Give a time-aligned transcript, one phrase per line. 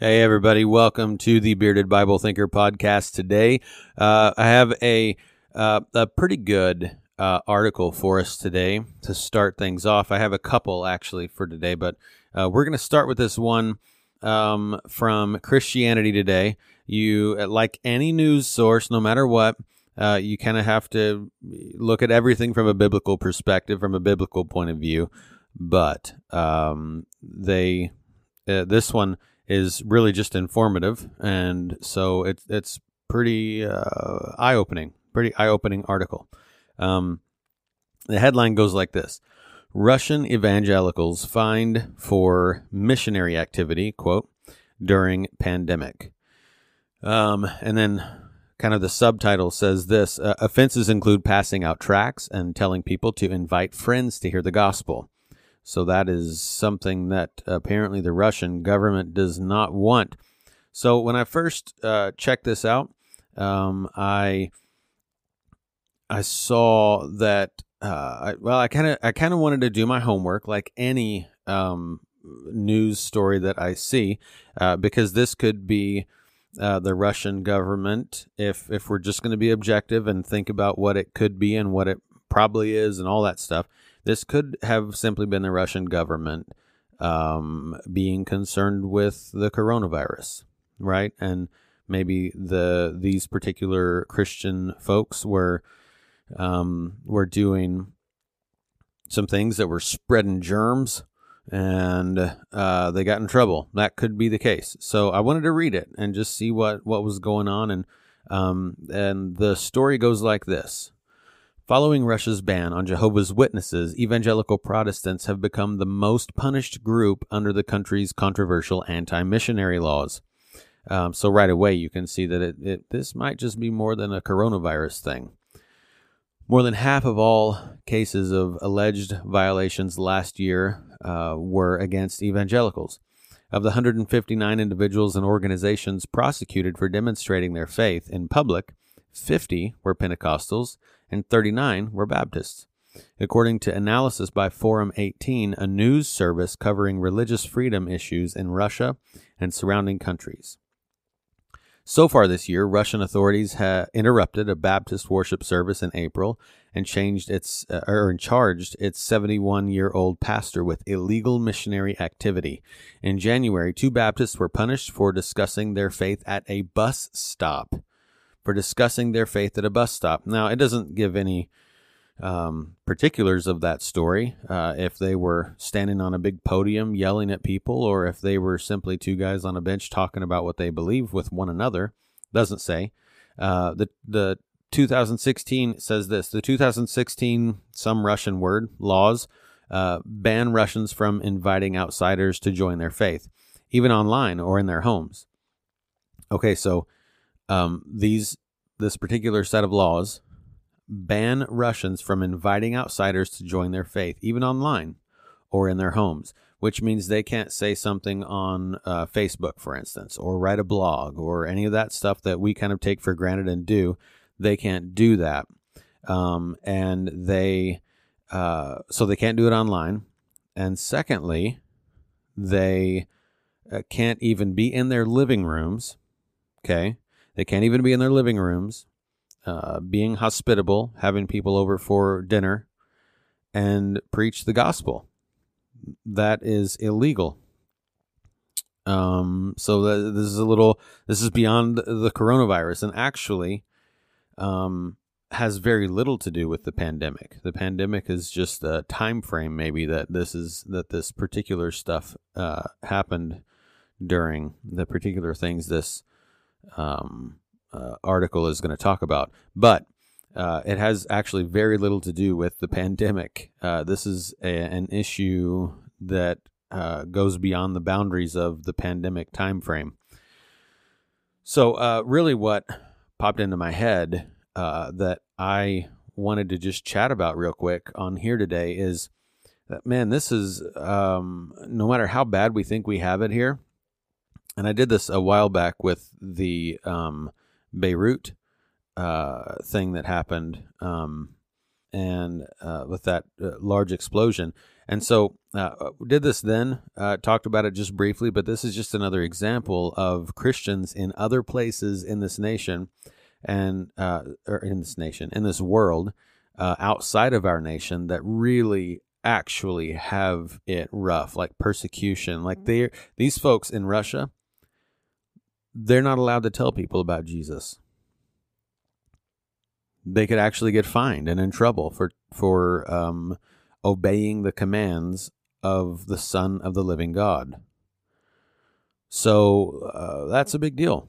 [0.00, 0.64] Hey, everybody.
[0.64, 3.14] Welcome to the Bearded Bible Thinker podcast.
[3.14, 3.60] Today,
[3.96, 5.16] uh, I have a,
[5.56, 10.12] uh, a pretty good uh, article for us today to start things off.
[10.12, 11.96] I have a couple actually for today, but
[12.32, 13.80] uh, we're going to start with this one
[14.22, 16.56] um, from Christianity Today.
[16.86, 19.56] You, like any news source, no matter what,
[19.96, 21.32] uh, you kind of have to
[21.74, 25.10] look at everything from a biblical perspective, from a biblical point of view.
[25.58, 27.90] But um, they,
[28.46, 29.16] uh, this one
[29.48, 35.84] is really just informative, and so it's it's pretty uh, eye opening, pretty eye opening
[35.86, 36.28] article.
[36.78, 37.20] Um,
[38.06, 39.20] the headline goes like this:
[39.74, 44.28] Russian evangelicals fined for missionary activity, quote,
[44.82, 46.12] during pandemic.
[47.02, 48.04] Um, and then
[48.58, 53.12] kind of the subtitle says this uh, offenses include passing out tracts and telling people
[53.12, 55.08] to invite friends to hear the gospel.
[55.68, 60.16] So that is something that apparently the Russian government does not want.
[60.72, 62.90] So when I first uh, checked this out,
[63.36, 64.50] um, I
[66.08, 67.50] I saw that.
[67.82, 70.72] Uh, I, well, I kind of I kind of wanted to do my homework, like
[70.78, 74.18] any um, news story that I see,
[74.58, 76.06] uh, because this could be
[76.58, 78.26] uh, the Russian government.
[78.38, 81.54] If if we're just going to be objective and think about what it could be
[81.56, 82.00] and what it
[82.30, 83.68] probably is and all that stuff,
[84.08, 86.50] this could have simply been the Russian government
[86.98, 90.44] um, being concerned with the coronavirus,
[90.78, 91.12] right?
[91.20, 91.48] And
[91.86, 95.62] maybe the these particular Christian folks were
[96.38, 97.92] um, were doing
[99.10, 101.02] some things that were spreading germs
[101.52, 103.68] and uh, they got in trouble.
[103.74, 104.74] That could be the case.
[104.80, 107.70] So I wanted to read it and just see what, what was going on.
[107.70, 107.84] And
[108.30, 110.92] um, and the story goes like this.
[111.68, 117.52] Following Russia's ban on Jehovah's Witnesses, evangelical Protestants have become the most punished group under
[117.52, 120.22] the country's controversial anti missionary laws.
[120.88, 123.94] Um, so, right away, you can see that it, it, this might just be more
[123.94, 125.32] than a coronavirus thing.
[126.48, 132.98] More than half of all cases of alleged violations last year uh, were against evangelicals.
[133.52, 138.72] Of the 159 individuals and organizations prosecuted for demonstrating their faith in public,
[139.12, 140.78] 50 were Pentecostals,
[141.10, 142.66] and 39 were Baptists.
[143.20, 148.96] According to analysis by Forum 18, a news service covering religious freedom issues in Russia
[149.38, 150.58] and surrounding countries.
[151.90, 156.38] So far this year, Russian authorities have interrupted a Baptist worship service in April
[156.74, 162.62] and changed its uh, or charged its 71-year-old pastor with illegal missionary activity.
[163.02, 167.76] In January, two Baptists were punished for discussing their faith at a bus stop
[168.48, 170.22] for discussing their faith at a bus stop.
[170.24, 171.50] Now, it doesn't give any
[172.22, 177.30] um, particulars of that story, uh, if they were standing on a big podium yelling
[177.30, 180.56] at people, or if they were simply two guys on a bench talking about what
[180.56, 181.92] they believe with one another.
[182.32, 182.92] Doesn't say.
[183.38, 184.38] Uh, the the
[184.70, 189.28] 2016 says this: the 2016 some Russian word laws
[189.70, 193.28] uh, ban Russians from inviting outsiders to join their faith,
[193.70, 195.26] even online or in their homes.
[196.32, 196.86] Okay, so
[197.48, 198.36] um, these
[198.78, 200.20] this particular set of laws
[200.88, 204.96] ban Russians from inviting outsiders to join their faith, even online
[205.50, 210.16] or in their homes, which means they can't say something on uh, Facebook, for instance,
[210.16, 213.14] or write a blog or any of that stuff that we kind of take for
[213.14, 213.96] granted and do.
[214.38, 215.46] They can't do that.
[216.06, 217.82] Um, and they,
[218.30, 220.02] uh, so they can't do it online.
[220.56, 221.58] And secondly,
[222.36, 223.06] they
[223.70, 225.96] uh, can't even be in their living rooms.
[226.64, 226.96] Okay.
[227.38, 228.86] They can't even be in their living rooms,
[229.46, 232.66] uh, being hospitable, having people over for dinner,
[233.54, 235.08] and preach the gospel.
[236.04, 237.38] That is illegal.
[238.86, 243.62] Um, so that, this is a little, this is beyond the coronavirus, and actually,
[244.36, 244.96] um,
[245.30, 247.36] has very little to do with the pandemic.
[247.44, 252.16] The pandemic is just a time frame, maybe that this is that this particular stuff
[252.34, 253.42] uh, happened
[254.04, 256.02] during the particular things this
[256.76, 257.38] um,
[257.72, 259.30] uh, article is going to talk about.
[259.54, 259.86] But
[260.34, 263.50] uh, it has actually very little to do with the pandemic.
[263.60, 266.38] Uh, this is a, an issue that
[266.70, 269.92] uh, goes beyond the boundaries of the pandemic timeframe.
[271.42, 272.64] So, uh, really, what
[273.18, 278.16] popped into my head uh, that I wanted to just chat about real quick on
[278.16, 279.08] here today is
[279.68, 283.60] that, man, this is um, no matter how bad we think we have it here,
[284.56, 287.30] and I did this a while back with the um,
[287.78, 288.34] Beirut
[288.96, 291.30] uh, thing that happened, um,
[291.92, 294.52] and uh, with that uh, large explosion.
[294.88, 298.74] And so, uh, did this then, uh, talked about it just briefly, but this is
[298.74, 302.88] just another example of Christians in other places in this nation
[303.44, 306.12] and, uh, or in this nation, in this world,
[306.58, 312.42] uh, outside of our nation that really actually have it rough, like persecution.
[312.42, 314.30] Like they these folks in Russia,
[315.74, 317.78] they're not allowed to tell people about Jesus.
[320.04, 323.36] They could actually get fined and in trouble for for um,
[323.84, 325.30] obeying the commands
[325.62, 327.60] of the Son of the Living God.
[329.08, 331.08] So uh, that's a big deal.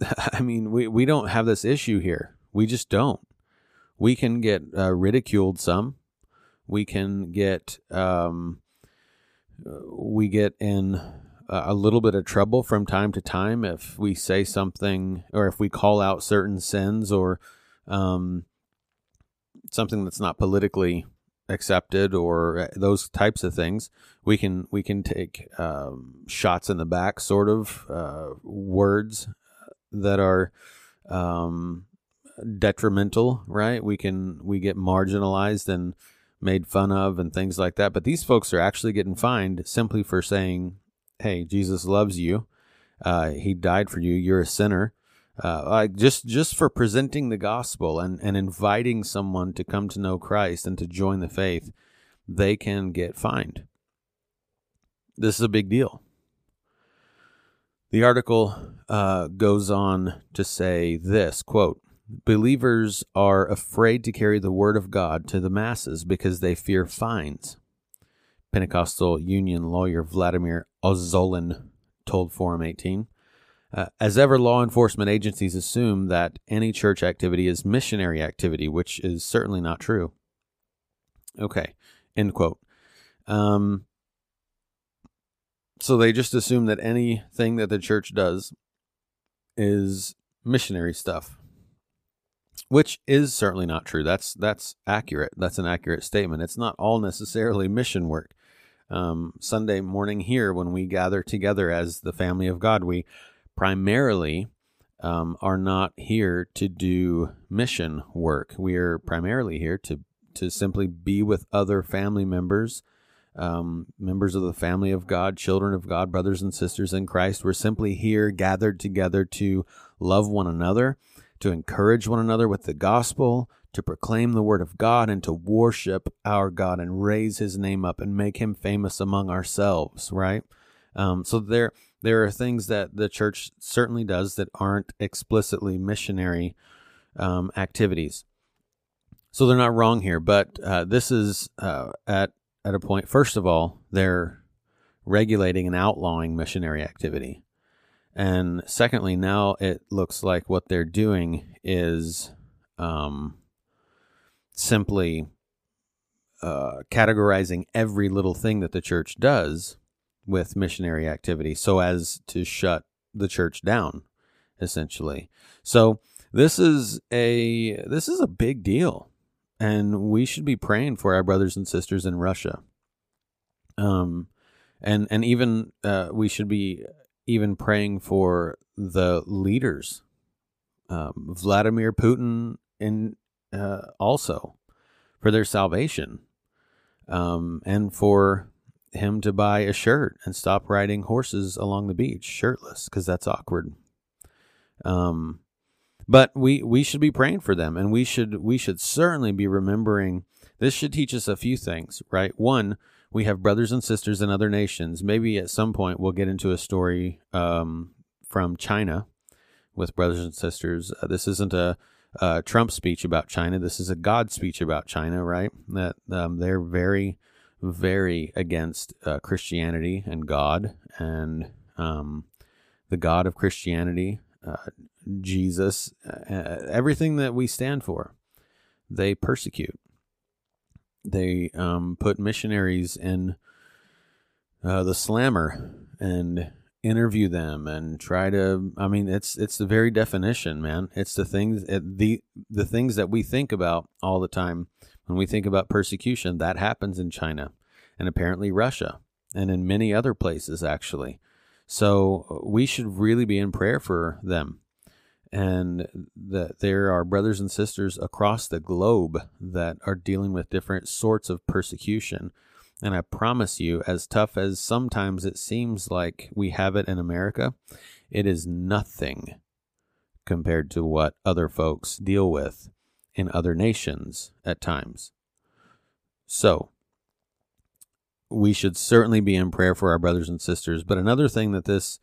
[0.32, 2.36] I mean, we, we don't have this issue here.
[2.52, 3.20] We just don't.
[3.98, 5.96] We can get uh, ridiculed some.
[6.66, 8.60] We can get um,
[9.90, 11.00] we get in
[11.50, 15.58] a little bit of trouble from time to time if we say something or if
[15.58, 17.40] we call out certain sins or
[17.88, 18.44] um,
[19.70, 21.04] something that's not politically
[21.48, 23.90] accepted or uh, those types of things.
[24.24, 29.28] We can we can take um, shots in the back sort of uh, words
[29.90, 30.52] that are
[31.08, 31.86] um,
[32.58, 33.82] detrimental right?
[33.82, 35.94] We can we get marginalized and
[36.40, 37.92] made fun of and things like that.
[37.92, 40.76] But these folks are actually getting fined simply for saying
[41.20, 42.46] hey jesus loves you
[43.02, 44.92] uh, he died for you you're a sinner
[45.42, 50.18] uh, just just for presenting the gospel and, and inviting someone to come to know
[50.18, 51.72] Christ and to join the faith,
[52.28, 53.64] they can get fined.
[55.16, 56.02] This is a big deal.
[57.90, 61.80] The article uh, goes on to say this quote,
[62.24, 66.86] Believers are afraid to carry the word of God to the masses because they fear
[66.86, 67.56] fines.
[68.52, 71.68] Pentecostal Union lawyer Vladimir Ozolin
[72.06, 73.06] told Forum 18.
[73.72, 78.98] Uh, as ever, law enforcement agencies assume that any church activity is missionary activity, which
[79.00, 80.12] is certainly not true.
[81.38, 81.74] Okay,
[82.16, 82.58] end quote.
[83.28, 83.84] Um,
[85.80, 88.52] so they just assume that anything that the church does
[89.56, 91.38] is missionary stuff,
[92.68, 94.02] which is certainly not true.
[94.02, 95.32] That's that's accurate.
[95.36, 96.42] That's an accurate statement.
[96.42, 98.32] It's not all necessarily mission work.
[98.90, 103.04] Um, Sunday morning here, when we gather together as the family of God, we
[103.56, 104.48] primarily
[105.00, 108.54] um, are not here to do mission work.
[108.58, 110.00] We are primarily here to
[110.34, 112.82] to simply be with other family members,
[113.34, 117.44] um, members of the family of God, children of God, brothers and sisters in Christ.
[117.44, 119.66] We're simply here gathered together to
[119.98, 120.98] love one another,
[121.40, 125.32] to encourage one another with the gospel, to proclaim the word of God, and to
[125.32, 130.10] worship our God and raise His name up and make Him famous among ourselves.
[130.12, 130.42] Right.
[130.96, 131.72] Um, so there
[132.02, 136.56] there are things that the church certainly does that aren't explicitly missionary
[137.16, 138.24] um, activities.
[139.32, 142.32] So they're not wrong here, but uh, this is uh, at
[142.64, 143.08] at a point.
[143.08, 144.42] First of all, they're
[145.04, 147.42] regulating and outlawing missionary activity,
[148.14, 152.32] and secondly, now it looks like what they're doing is
[152.78, 153.38] um,
[154.60, 155.26] simply
[156.42, 159.76] uh, categorizing every little thing that the church does
[160.26, 162.84] with missionary activity so as to shut
[163.14, 164.02] the church down
[164.60, 165.30] essentially.
[165.62, 166.00] So
[166.32, 169.08] this is a this is a big deal
[169.58, 172.62] and we should be praying for our brothers and sisters in Russia.
[173.78, 174.28] Um
[174.82, 176.84] and and even uh, we should be
[177.26, 180.02] even praying for the leaders
[180.90, 183.16] um, Vladimir Putin and
[183.52, 184.54] uh, also
[185.20, 186.20] for their salvation
[187.08, 188.50] um, and for
[188.92, 193.26] him to buy a shirt and stop riding horses along the beach shirtless because that's
[193.26, 193.72] awkward.
[194.84, 195.40] Um,
[196.08, 199.46] but we we should be praying for them, and we should we should certainly be
[199.46, 200.24] remembering.
[200.58, 202.32] This should teach us a few things, right?
[202.38, 202.76] One,
[203.12, 205.02] we have brothers and sisters in other nations.
[205.02, 207.94] Maybe at some point we'll get into a story um,
[208.28, 209.06] from China
[209.74, 210.92] with brothers and sisters.
[211.00, 211.78] Uh, this isn't a,
[212.16, 213.58] a, Trump speech about China.
[213.58, 215.50] This is a God speech about China, right?
[215.68, 217.18] That um, they're very
[217.62, 222.24] very against uh, Christianity and God and um,
[222.88, 224.56] the God of Christianity, uh,
[225.20, 228.14] Jesus, uh, everything that we stand for.
[228.88, 229.78] They persecute.
[231.04, 233.36] They um, put missionaries in
[234.62, 239.90] uh, the slammer and interview them and try to i mean it's it's the very
[239.90, 244.66] definition man it's the things the the things that we think about all the time
[245.10, 247.50] when we think about persecution, that happens in China
[247.98, 249.00] and apparently Russia
[249.34, 251.18] and in many other places, actually.
[251.66, 254.60] So uh, we should really be in prayer for them.
[255.32, 260.88] And that there are brothers and sisters across the globe that are dealing with different
[260.88, 262.30] sorts of persecution.
[262.82, 266.98] And I promise you, as tough as sometimes it seems like we have it in
[266.98, 267.54] America,
[268.10, 269.40] it is nothing
[270.24, 272.70] compared to what other folks deal with
[273.14, 275.12] in other nations at times.
[276.26, 276.70] So,
[278.30, 280.84] we should certainly be in prayer for our brothers and sisters.
[280.84, 281.98] But another thing that this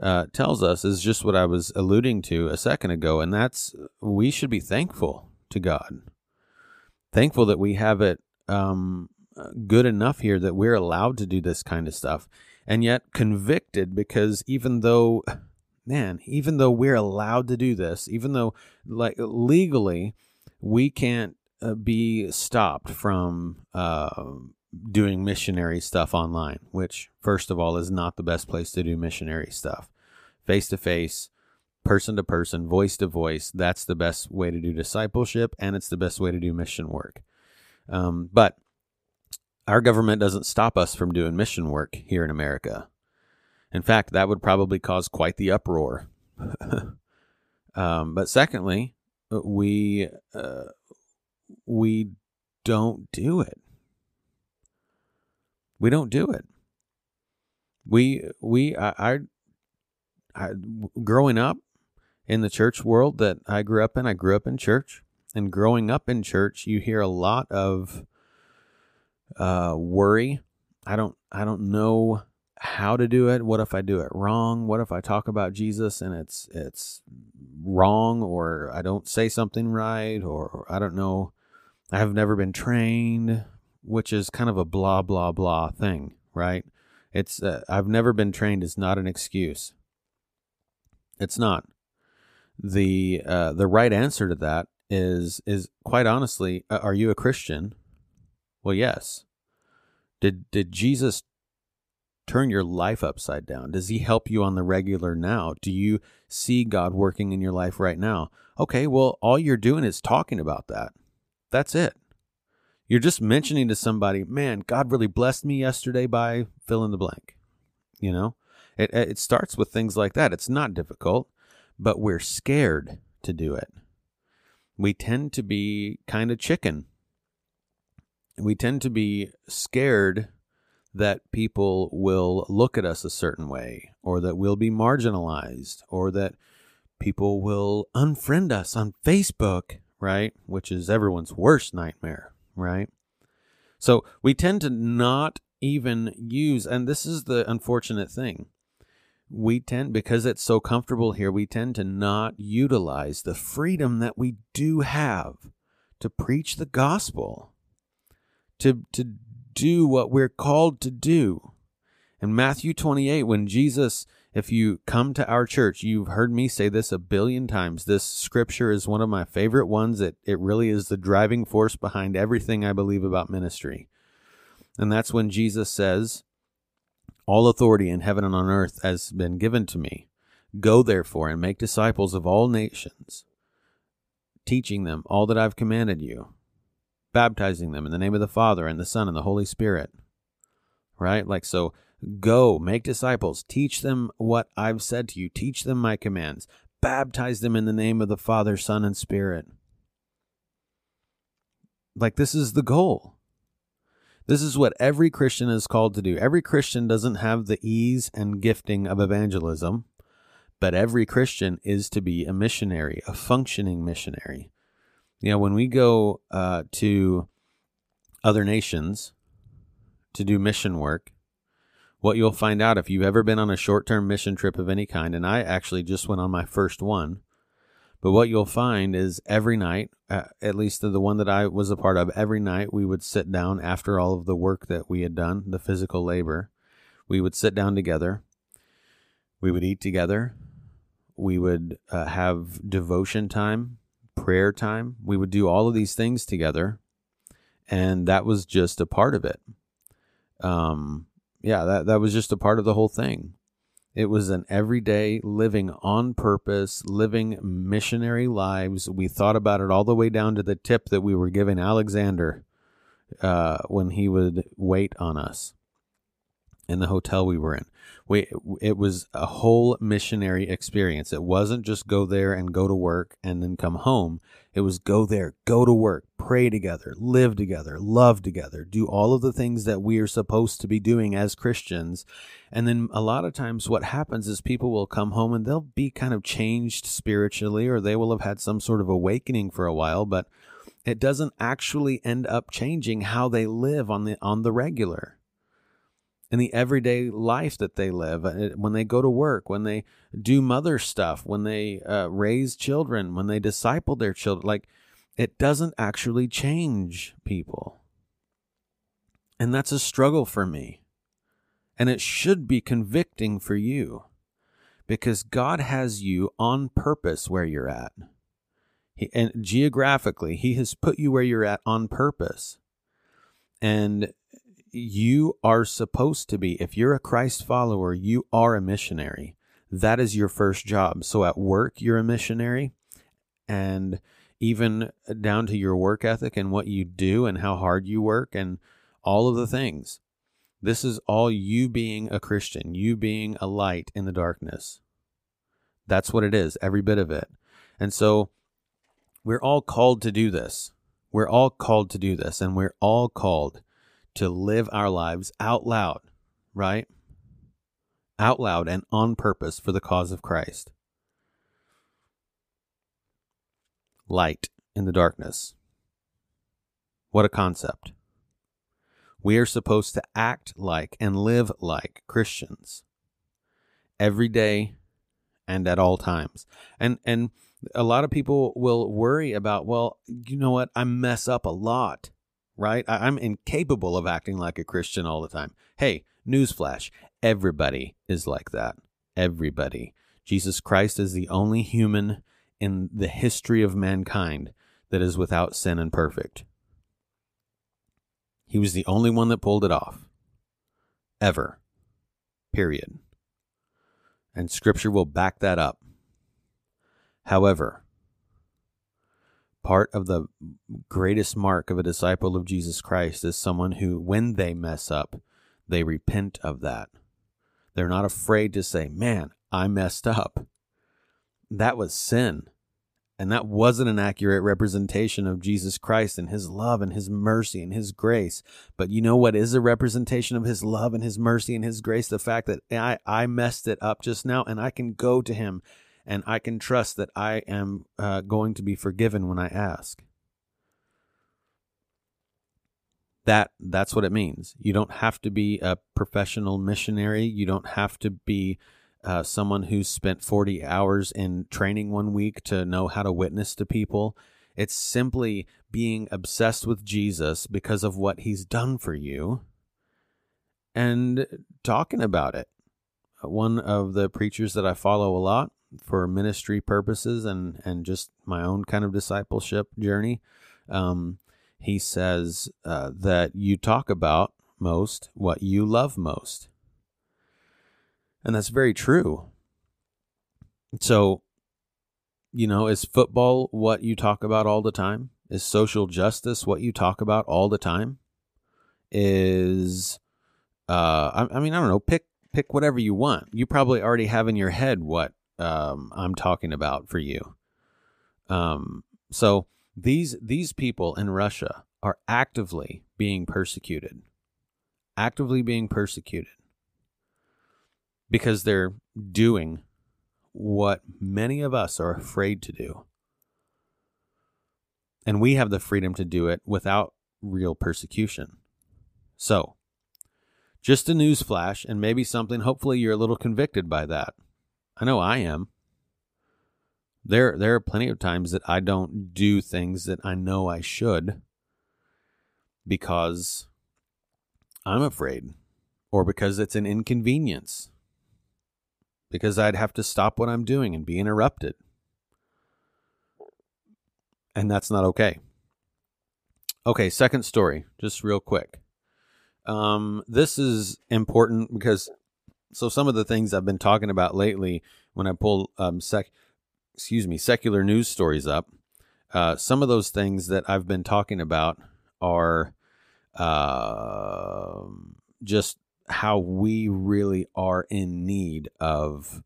[0.00, 3.74] uh, tells us is just what I was alluding to a second ago, and that's
[4.00, 6.02] we should be thankful to God.
[7.12, 9.08] Thankful that we have it um,
[9.66, 12.28] good enough here that we're allowed to do this kind of stuff,
[12.66, 15.22] and yet convicted because even though,
[15.86, 18.54] man, even though we're allowed to do this, even though
[18.86, 20.14] like legally
[20.60, 24.24] we can't uh, be stopped from uh,
[24.90, 28.96] doing missionary stuff online, which, first of all, is not the best place to do
[28.96, 29.90] missionary stuff.
[30.46, 31.30] Face to face,
[31.84, 35.88] person to person, voice to voice, that's the best way to do discipleship, and it's
[35.88, 37.22] the best way to do mission work.
[37.88, 38.56] Um, but
[39.66, 42.88] our government doesn't stop us from doing mission work here in America.
[43.72, 46.08] In fact, that would probably cause quite the uproar.
[47.74, 48.94] um, but secondly,
[49.30, 50.64] we uh,
[51.66, 52.10] we
[52.64, 53.60] don't do it.
[55.78, 56.44] We don't do it.
[57.86, 59.18] We we I, I,
[60.34, 60.48] I
[61.02, 61.58] growing up
[62.26, 65.02] in the church world that I grew up in, I grew up in church,
[65.34, 68.04] and growing up in church, you hear a lot of
[69.36, 70.40] uh, worry.
[70.86, 72.22] I don't I don't know
[72.58, 73.42] how to do it.
[73.42, 74.66] What if I do it wrong?
[74.66, 77.02] What if I talk about Jesus and it's it's
[77.62, 81.32] wrong or I don't say something right or, I don't know.
[81.92, 83.44] I have never been trained
[83.84, 86.64] which is kind of a blah blah blah thing, right?
[87.12, 89.74] It's uh, I've never been trained is not an excuse.
[91.20, 91.64] It's not.
[92.58, 97.14] The uh, the right answer to that is is quite honestly, uh, are you a
[97.14, 97.74] Christian?
[98.64, 99.24] Well, yes.
[100.20, 101.22] Did did Jesus
[102.26, 103.70] turn your life upside down?
[103.70, 105.54] Does he help you on the regular now?
[105.60, 108.30] Do you see God working in your life right now?
[108.58, 110.92] Okay, well, all you're doing is talking about that.
[111.50, 111.94] That's it.
[112.88, 116.96] You're just mentioning to somebody, man, God really blessed me yesterday by fill in the
[116.96, 117.36] blank.
[118.00, 118.36] You know,
[118.78, 120.32] it, it starts with things like that.
[120.32, 121.28] It's not difficult,
[121.78, 123.68] but we're scared to do it.
[124.76, 126.86] We tend to be kind of chicken.
[128.38, 130.28] We tend to be scared
[130.92, 136.10] that people will look at us a certain way, or that we'll be marginalized, or
[136.12, 136.34] that
[137.00, 140.32] people will unfriend us on Facebook, right?
[140.46, 142.88] Which is everyone's worst nightmare right?
[143.78, 148.46] So we tend to not even use, and this is the unfortunate thing.
[149.30, 154.18] We tend, because it's so comfortable here, we tend to not utilize the freedom that
[154.18, 155.36] we do have
[156.00, 157.52] to preach the gospel,
[158.64, 159.04] to, to
[159.54, 161.52] do what we're called to do.
[162.20, 166.68] In Matthew 28, when Jesus if you come to our church, you've heard me say
[166.68, 167.84] this a billion times.
[167.84, 170.00] This scripture is one of my favorite ones.
[170.00, 173.88] It, it really is the driving force behind everything I believe about ministry.
[174.76, 176.24] And that's when Jesus says,
[177.26, 180.08] All authority in heaven and on earth has been given to me.
[180.58, 183.24] Go therefore and make disciples of all nations,
[184.44, 186.33] teaching them all that I've commanded you,
[187.14, 189.90] baptizing them in the name of the Father and the Son and the Holy Spirit.
[190.98, 191.26] Right?
[191.26, 191.72] Like, so
[192.20, 196.46] Go, make disciples, teach them what I've said to you, teach them my commands,
[196.82, 199.46] baptize them in the name of the Father, Son, and Spirit.
[201.96, 203.16] Like, this is the goal.
[204.26, 206.16] This is what every Christian is called to do.
[206.16, 209.84] Every Christian doesn't have the ease and gifting of evangelism,
[210.60, 214.50] but every Christian is to be a missionary, a functioning missionary.
[215.24, 217.28] You know, when we go uh, to
[218.22, 219.14] other nations
[220.12, 221.12] to do mission work,
[222.00, 224.68] what you'll find out if you've ever been on a short term mission trip of
[224.68, 227.20] any kind, and I actually just went on my first one.
[228.02, 231.70] But what you'll find is every night, uh, at least the one that I was
[231.70, 234.90] a part of, every night we would sit down after all of the work that
[234.90, 236.50] we had done, the physical labor.
[237.08, 238.22] We would sit down together.
[239.40, 240.34] We would eat together.
[241.16, 243.78] We would uh, have devotion time,
[244.24, 244.96] prayer time.
[245.04, 246.78] We would do all of these things together.
[247.68, 249.38] And that was just a part of it.
[250.42, 251.06] Um,
[251.42, 253.34] yeah, that, that was just a part of the whole thing.
[253.94, 258.88] It was an everyday living on purpose, living missionary lives.
[258.88, 261.58] We thought about it all the way down to the tip that we were giving
[261.58, 262.44] Alexander
[263.20, 265.52] uh, when he would wait on us.
[266.68, 267.66] In the hotel we were in.
[268.06, 268.26] We
[268.60, 271.12] it was a whole missionary experience.
[271.12, 274.20] It wasn't just go there and go to work and then come home.
[274.52, 279.14] It was go there, go to work, pray together, live together, love together, do all
[279.14, 282.04] of the things that we are supposed to be doing as Christians.
[282.52, 285.60] And then a lot of times what happens is people will come home and they'll
[285.60, 289.66] be kind of changed spiritually or they will have had some sort of awakening for
[289.66, 290.28] a while, but
[290.84, 295.16] it doesn't actually end up changing how they live on the on the regular
[296.34, 299.84] in the everyday life that they live uh, when they go to work when they
[300.20, 304.68] do mother stuff when they uh, raise children when they disciple their children like
[305.16, 307.80] it doesn't actually change people.
[309.38, 310.80] And that's a struggle for me.
[311.78, 314.04] And it should be convicting for you
[314.86, 317.92] because god has you on purpose where you're at.
[318.96, 322.58] He, and geographically he has put you where you're at on purpose.
[323.60, 324.12] And
[324.74, 329.36] you are supposed to be, if you're a Christ follower, you are a missionary.
[329.70, 331.04] That is your first job.
[331.04, 332.72] So at work, you're a missionary.
[333.48, 334.00] And
[334.40, 334.90] even
[335.20, 338.58] down to your work ethic and what you do and how hard you work and
[339.02, 340.00] all of the things.
[340.60, 344.80] This is all you being a Christian, you being a light in the darkness.
[345.86, 347.28] That's what it is, every bit of it.
[347.78, 348.30] And so
[349.22, 350.72] we're all called to do this.
[351.12, 353.62] We're all called to do this, and we're all called
[354.14, 356.00] to live our lives out loud,
[356.54, 356.86] right?
[358.18, 360.70] Out loud and on purpose for the cause of Christ.
[364.08, 365.54] Light in the darkness.
[367.10, 367.92] What a concept.
[369.22, 372.84] We are supposed to act like and live like Christians
[373.98, 374.76] every day
[375.48, 376.46] and at all times.
[376.78, 377.30] And and
[377.74, 380.70] a lot of people will worry about, well, you know what?
[380.74, 382.10] I mess up a lot
[382.56, 382.84] right?
[382.88, 385.52] I- am incapable of acting like a Christian all the time.
[385.78, 386.90] Hey, newsflash
[387.22, 388.76] everybody is like that.
[389.16, 389.94] Everybody.
[390.26, 392.22] Jesus Christ is the only human
[392.60, 394.52] in the history of mankind
[394.90, 396.44] that is without sin and perfect.
[398.46, 400.04] He was the only one that pulled it off.
[401.20, 401.60] Ever.
[402.52, 402.98] Period.
[404.34, 405.78] And scripture will back that up.
[407.24, 407.83] However,
[409.64, 410.26] part of the
[410.88, 415.20] greatest mark of a disciple of Jesus Christ is someone who, when they mess up,
[415.66, 416.90] they repent of that.
[417.74, 420.46] They're not afraid to say, Man, I messed up.
[421.50, 422.44] That was sin.
[423.16, 427.62] And that wasn't an accurate representation of Jesus Christ and his love and his mercy
[427.62, 428.42] and his grace.
[428.76, 431.80] But you know what is a representation of his love and his mercy and his
[431.80, 432.08] grace?
[432.08, 435.32] The fact that I, I messed it up just now and I can go to
[435.32, 435.62] him
[436.06, 440.02] and I can trust that I am uh, going to be forgiven when I ask.
[443.24, 444.54] That that's what it means.
[444.58, 447.24] You don't have to be a professional missionary.
[447.24, 448.58] You don't have to be
[449.02, 453.54] uh, someone who's spent 40 hours in training one week to know how to witness
[453.56, 454.16] to people.
[454.56, 459.40] It's simply being obsessed with Jesus because of what he's done for you
[460.74, 461.26] and
[461.62, 462.48] talking about it.
[463.22, 465.50] One of the preachers that I follow a lot
[465.82, 470.20] for ministry purposes and and just my own kind of discipleship journey.
[470.68, 471.18] Um,
[471.58, 476.48] he says uh, that you talk about most what you love most,
[478.24, 479.30] and that's very true.
[480.80, 481.22] So,
[482.32, 485.10] you know, is football what you talk about all the time?
[485.30, 487.98] Is social justice what you talk about all the time?
[488.90, 489.98] Is
[490.68, 491.80] uh, I, I mean, I don't know.
[491.80, 493.28] Pick pick whatever you want.
[493.32, 497.34] You probably already have in your head what um, I'm talking about for you.
[498.28, 504.02] Um, so these these people in Russia are actively being persecuted,
[504.96, 506.32] actively being persecuted
[508.10, 508.74] because they're
[509.12, 509.62] doing
[510.32, 512.84] what many of us are afraid to do.
[515.06, 518.38] And we have the freedom to do it without real persecution.
[519.16, 519.56] So,
[520.62, 524.14] just a news flash and maybe something, hopefully, you're a little convicted by that.
[524.76, 525.48] I know I am.
[527.04, 530.60] There there are plenty of times that I don't do things that I know I
[530.60, 531.20] should
[532.66, 533.46] because
[534.64, 535.34] I'm afraid
[535.92, 537.70] or because it's an inconvenience.
[539.10, 541.54] Because I'd have to stop what I'm doing and be interrupted.
[544.34, 545.20] And that's not okay.
[546.66, 548.60] Okay, second story, just real quick.
[549.46, 551.90] Um, this is important because
[552.54, 554.62] so some of the things I've been talking about lately,
[554.94, 556.10] when I pull um, sec,
[556.74, 558.48] excuse me, secular news stories up,
[559.12, 561.58] uh, some of those things that I've been talking about
[562.00, 562.54] are
[563.14, 564.62] uh,
[565.22, 569.22] just how we really are in need of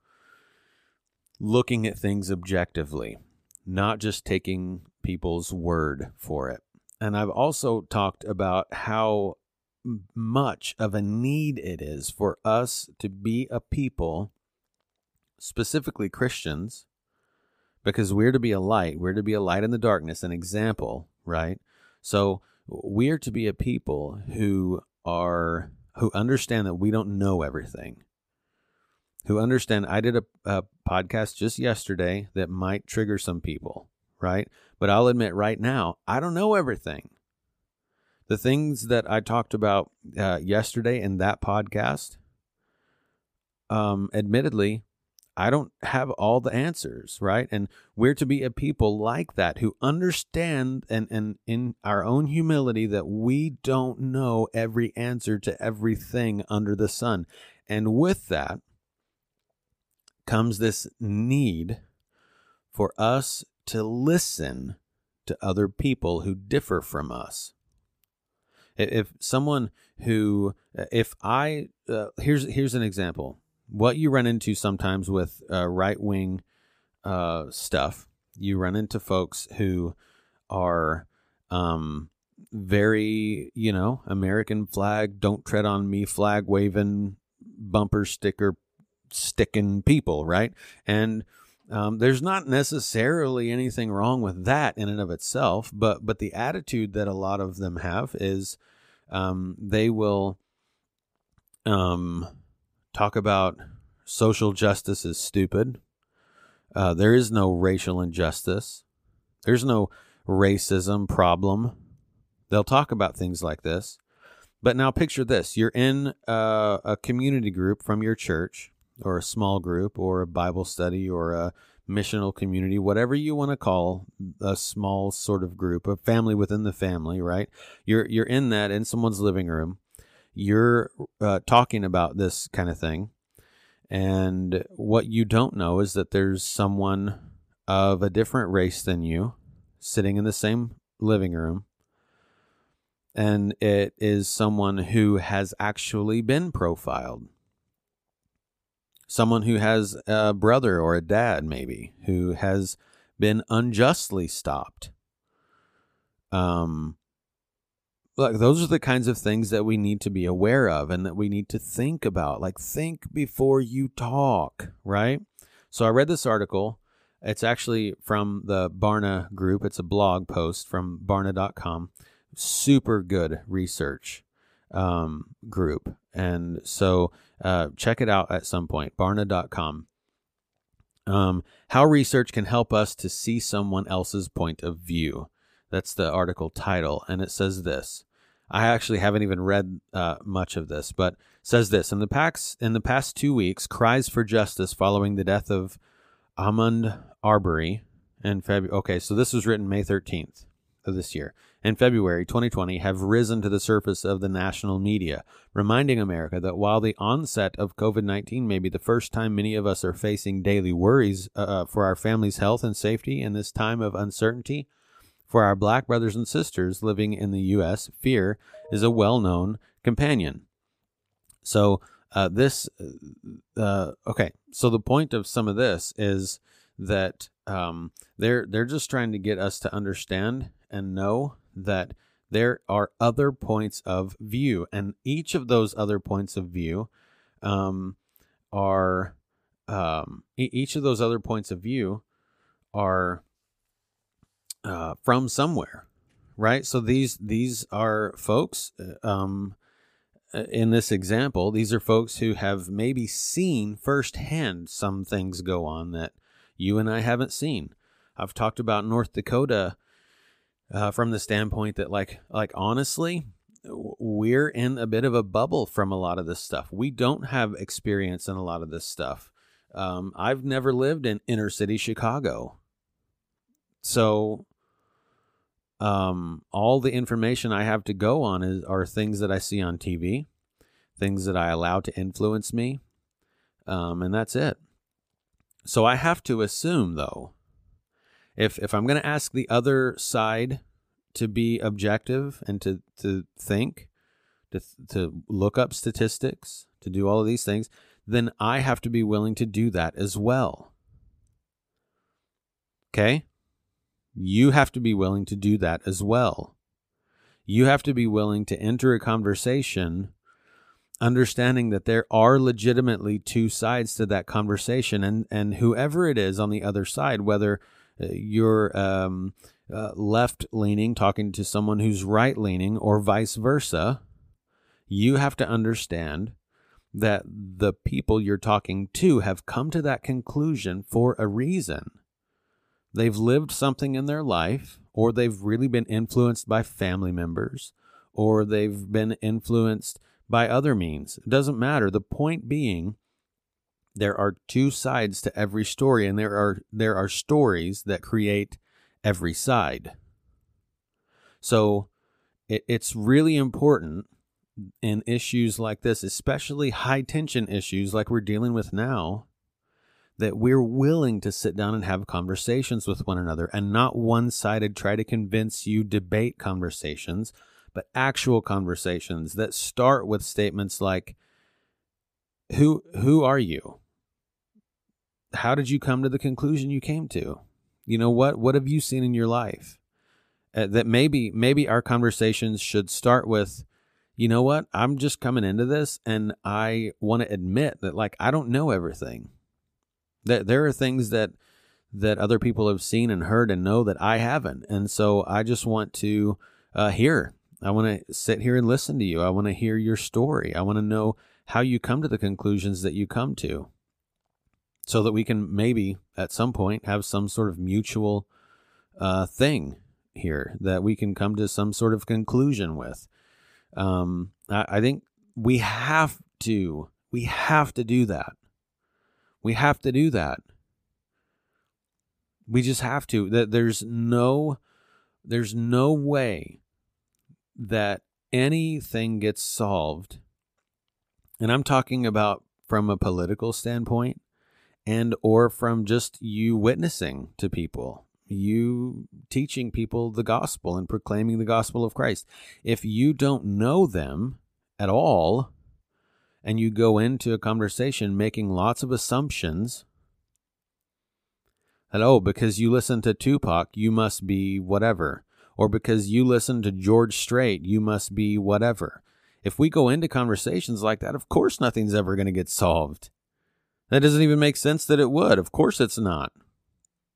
[1.41, 3.17] looking at things objectively,
[3.64, 6.62] not just taking people's word for it.
[7.01, 9.38] And I've also talked about how
[10.14, 14.33] much of a need it is for us to be a people,
[15.38, 16.87] specifically Christians,
[17.85, 18.99] because we're to be a light.
[18.99, 21.61] We're to be a light in the darkness, an example, right?
[22.03, 28.05] So we're to be a people who are who understand that we don't know everything.
[29.27, 33.88] Who understand I did a, a podcast just yesterday that might trigger some people,
[34.21, 34.49] right?
[34.79, 37.11] But I'll admit right now, I don't know everything.
[38.29, 42.19] The things that I talked about uh, yesterday in that podcast,
[43.71, 44.83] um, admittedly,
[45.38, 47.47] I don't have all the answers, right?
[47.53, 52.27] And we're to be a people like that who understand and, and in our own
[52.27, 57.25] humility that we don't know every answer to everything under the sun.
[57.69, 58.59] And with that
[60.27, 61.83] comes this need
[62.73, 64.75] for us to listen
[65.27, 67.55] to other people who differ from us.
[68.79, 70.55] If someone who,
[70.93, 73.38] if I, uh, here's here's an example
[73.71, 76.43] what you run into sometimes with uh, right wing
[77.05, 78.07] uh, stuff,
[78.38, 79.95] you run into folks who
[80.49, 81.07] are
[81.51, 82.09] um,
[82.53, 88.55] very, you know, American flag, don't tread on me, flag waving, bumper sticker
[89.11, 90.53] sticking people, right?
[90.87, 91.25] And
[91.70, 96.33] um, there's not necessarily anything wrong with that in and of itself, but but the
[96.33, 98.57] attitude that a lot of them have is
[99.11, 100.38] um, they will
[101.66, 102.26] um,
[102.92, 103.59] talk about
[104.04, 105.81] social justice is stupid.
[106.74, 108.85] Uh, there is no racial injustice.
[109.44, 109.90] There's no
[110.26, 111.72] racism problem.
[112.50, 113.98] They'll talk about things like this.
[114.62, 118.72] But now picture this you're in a, a community group from your church,
[119.03, 121.53] or a small group, or a Bible study, or a
[121.89, 124.07] missional community, whatever you want to call
[124.41, 127.49] a small sort of group, a family within the family, right?
[127.85, 129.79] You're you're in that in someone's living room,
[130.35, 133.11] you're uh, talking about this kind of thing.
[133.91, 137.19] And what you don't know is that there's someone
[137.67, 139.35] of a different race than you
[139.81, 141.65] sitting in the same living room.
[143.15, 147.29] And it is someone who has actually been profiled.
[149.09, 152.77] Someone who has a brother or a dad, maybe, who has
[153.18, 154.90] been unjustly stopped.
[156.31, 156.97] Um,
[158.18, 161.07] Look, those are the kinds of things that we need to be aware of and
[161.07, 162.40] that we need to think about.
[162.40, 165.21] Like, think before you talk, right?
[165.71, 166.81] So, I read this article.
[167.23, 169.64] It's actually from the Barna group.
[169.64, 171.90] It's a blog post from barna.com.
[172.35, 174.25] Super good research
[174.72, 175.94] um, group.
[176.14, 178.96] And so, uh, check it out at some point.
[178.96, 179.87] Barna.com.
[181.07, 185.31] Um, how research can help us to see someone else's point of view.
[185.70, 187.04] That's the article title.
[187.09, 188.04] And it says this
[188.50, 192.61] I actually haven't even read uh, much of this, but says this in the past
[192.61, 195.78] in the past two weeks, cries for justice following the death of
[196.38, 197.83] Ahmaud Arbery
[198.22, 198.76] in February.
[198.78, 200.44] Okay, so this was written May thirteenth
[200.85, 201.35] of this year.
[201.62, 206.57] In February 2020, have risen to the surface of the national media, reminding America that
[206.57, 209.93] while the onset of COVID 19 may be the first time many of us are
[209.93, 213.95] facing daily worries uh, uh, for our family's health and safety in this time of
[213.95, 214.69] uncertainty,
[215.27, 218.38] for our black brothers and sisters living in the U.S., fear
[218.73, 220.43] is a well known companion.
[221.43, 221.81] So,
[222.12, 226.41] uh, this, uh, uh, okay, so the point of some of this is
[226.79, 231.95] that um, they're, they're just trying to get us to understand and know that
[232.31, 236.88] there are other points of view, and each of those other points of view
[237.43, 237.97] um,
[238.53, 239.14] are
[239.67, 242.03] um, e- each of those other points of view
[242.75, 243.23] are
[244.64, 245.87] uh, from somewhere,
[246.37, 246.67] right?
[246.67, 248.73] So these these are folks.
[248.79, 249.55] Uh, um,
[250.35, 255.64] uh, in this example, these are folks who have maybe seen firsthand some things go
[255.64, 256.12] on that
[256.59, 257.71] you and I haven't seen.
[258.16, 259.77] I've talked about North Dakota
[260.73, 263.27] uh, from the standpoint that, like, like honestly,
[263.64, 266.68] we're in a bit of a bubble from a lot of this stuff.
[266.71, 269.31] We don't have experience in a lot of this stuff.
[269.75, 272.59] Um, I've never lived in inner city Chicago.
[273.81, 274.47] So
[275.81, 279.61] um, all the information I have to go on is are things that I see
[279.61, 280.27] on TV,
[280.99, 282.81] things that I allow to influence me,
[283.66, 284.59] um, and that's it.
[285.64, 287.35] So I have to assume, though,
[288.37, 290.61] if if I'm going to ask the other side
[291.14, 293.88] to be objective and to to think,
[294.53, 297.68] to to look up statistics, to do all of these things,
[298.07, 300.73] then I have to be willing to do that as well.
[302.94, 303.27] Okay?
[304.14, 306.57] You have to be willing to do that as well.
[307.44, 310.12] You have to be willing to enter a conversation
[311.01, 316.41] understanding that there are legitimately two sides to that conversation and and whoever it is
[316.41, 317.61] on the other side whether
[318.03, 319.33] uh, you're um,
[319.73, 324.01] uh, left leaning talking to someone who's right leaning or vice versa
[324.89, 326.33] you have to understand
[326.95, 331.91] that the people you're talking to have come to that conclusion for a reason.
[332.95, 337.73] They've lived something in their life or they've really been influenced by family members
[338.13, 341.19] or they've been influenced by other means.
[341.19, 341.91] It doesn't matter.
[341.91, 342.97] The point being,
[343.95, 348.59] there are two sides to every story, and there are there are stories that create
[349.03, 349.93] every side.
[351.41, 351.88] So
[352.49, 354.07] it, it's really important
[354.83, 359.27] in issues like this, especially high tension issues like we're dealing with now,
[360.19, 364.31] that we're willing to sit down and have conversations with one another and not one
[364.31, 367.33] sided try to convince you debate conversations
[367.79, 371.14] but actual conversations that start with statements like
[372.57, 373.79] who who are you?
[375.33, 377.38] How did you come to the conclusion you came to?
[377.87, 379.79] You know what what have you seen in your life?
[380.53, 383.64] Uh, that maybe maybe our conversations should start with
[384.17, 384.67] you know what?
[384.75, 388.71] I'm just coming into this and i want to admit that like i don't know
[388.71, 389.29] everything.
[390.25, 391.31] That there are things that
[391.93, 395.45] that other people have seen and heard and know that i haven't and so i
[395.45, 396.37] just want to
[396.75, 399.21] uh, hear I want to sit here and listen to you.
[399.21, 400.55] I want to hear your story.
[400.55, 401.16] I want to know
[401.47, 403.68] how you come to the conclusions that you come to
[404.87, 408.27] so that we can maybe at some point have some sort of mutual
[408.99, 409.77] uh, thing
[410.14, 413.09] here that we can come to some sort of conclusion with.
[413.77, 415.03] Um, I, I think
[415.35, 418.33] we have to, we have to do that.
[419.42, 420.40] We have to do that.
[422.47, 423.29] We just have to.
[423.31, 424.59] That there's no,
[425.25, 426.61] there's no way
[427.59, 430.21] that anything gets solved,
[431.40, 434.21] and I'm talking about from a political standpoint
[434.87, 441.38] and or from just you witnessing to people you teaching people the gospel and proclaiming
[441.38, 442.27] the gospel of Christ.
[442.62, 444.38] If you don't know them
[444.79, 445.51] at all,
[446.44, 449.85] and you go into a conversation making lots of assumptions
[451.92, 455.25] that, oh, because you listen to Tupac, you must be whatever
[455.59, 459.03] or because you listen to George Strait, you must be whatever.
[459.42, 463.11] If we go into conversations like that, of course nothing's ever going to get solved.
[463.90, 465.38] That doesn't even make sense that it would.
[465.38, 466.33] Of course it's not.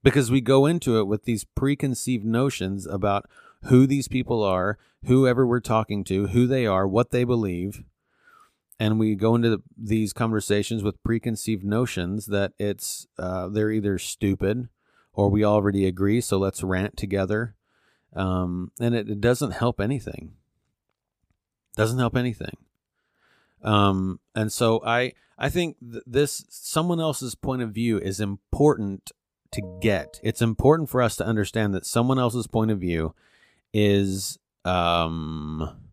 [0.02, 3.31] Because we go into it with these preconceived notions about
[3.66, 7.85] who these people are, whoever we're talking to, who they are, what they believe.
[8.81, 13.98] And we go into the, these conversations with preconceived notions that it's uh, they're either
[13.98, 14.68] stupid
[15.12, 17.55] or we already agree, so let's rant together
[18.14, 20.35] um, and it, it, doesn't help anything.
[21.77, 22.57] Doesn't help anything.
[23.62, 29.12] Um, and so I I think th- this someone else's point of view is important
[29.53, 30.20] to get.
[30.22, 33.14] It's important for us to understand that someone else's point of view
[33.72, 35.90] is um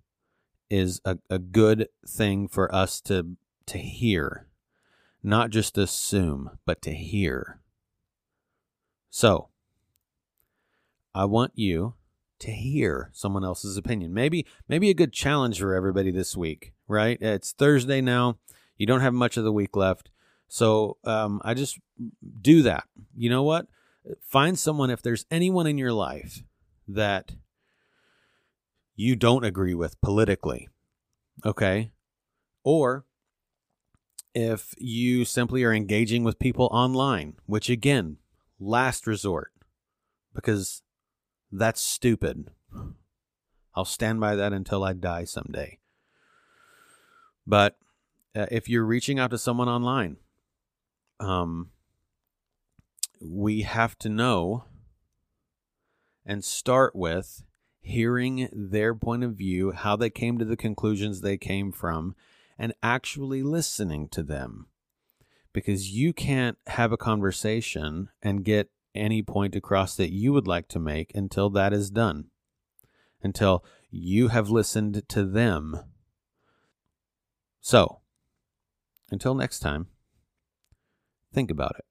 [0.69, 4.47] is a, a good thing for us to to hear
[5.23, 7.59] not just assume but to hear
[9.09, 9.49] so
[11.13, 11.93] i want you
[12.39, 14.13] to hear someone else's opinion.
[14.13, 17.21] Maybe maybe a good challenge for everybody this week, right?
[17.21, 18.37] It's Thursday now.
[18.77, 20.09] You don't have much of the week left.
[20.47, 21.79] So um, I just
[22.41, 22.85] do that.
[23.15, 23.67] You know what?
[24.21, 26.43] Find someone, if there's anyone in your life
[26.87, 27.33] that
[28.95, 30.69] you don't agree with politically,
[31.45, 31.91] okay?
[32.63, 33.05] Or
[34.33, 38.17] if you simply are engaging with people online, which again,
[38.59, 39.51] last resort,
[40.33, 40.81] because
[41.51, 42.51] that's stupid.
[43.75, 45.79] I'll stand by that until I die someday.
[47.47, 47.77] But
[48.35, 50.17] uh, if you're reaching out to someone online,
[51.19, 51.71] um,
[53.21, 54.65] we have to know
[56.25, 57.43] and start with
[57.81, 62.15] hearing their point of view, how they came to the conclusions they came from,
[62.57, 64.67] and actually listening to them.
[65.51, 70.67] Because you can't have a conversation and get any point across that you would like
[70.69, 72.25] to make until that is done,
[73.21, 75.79] until you have listened to them.
[77.61, 77.99] So,
[79.11, 79.87] until next time,
[81.33, 81.88] think about it.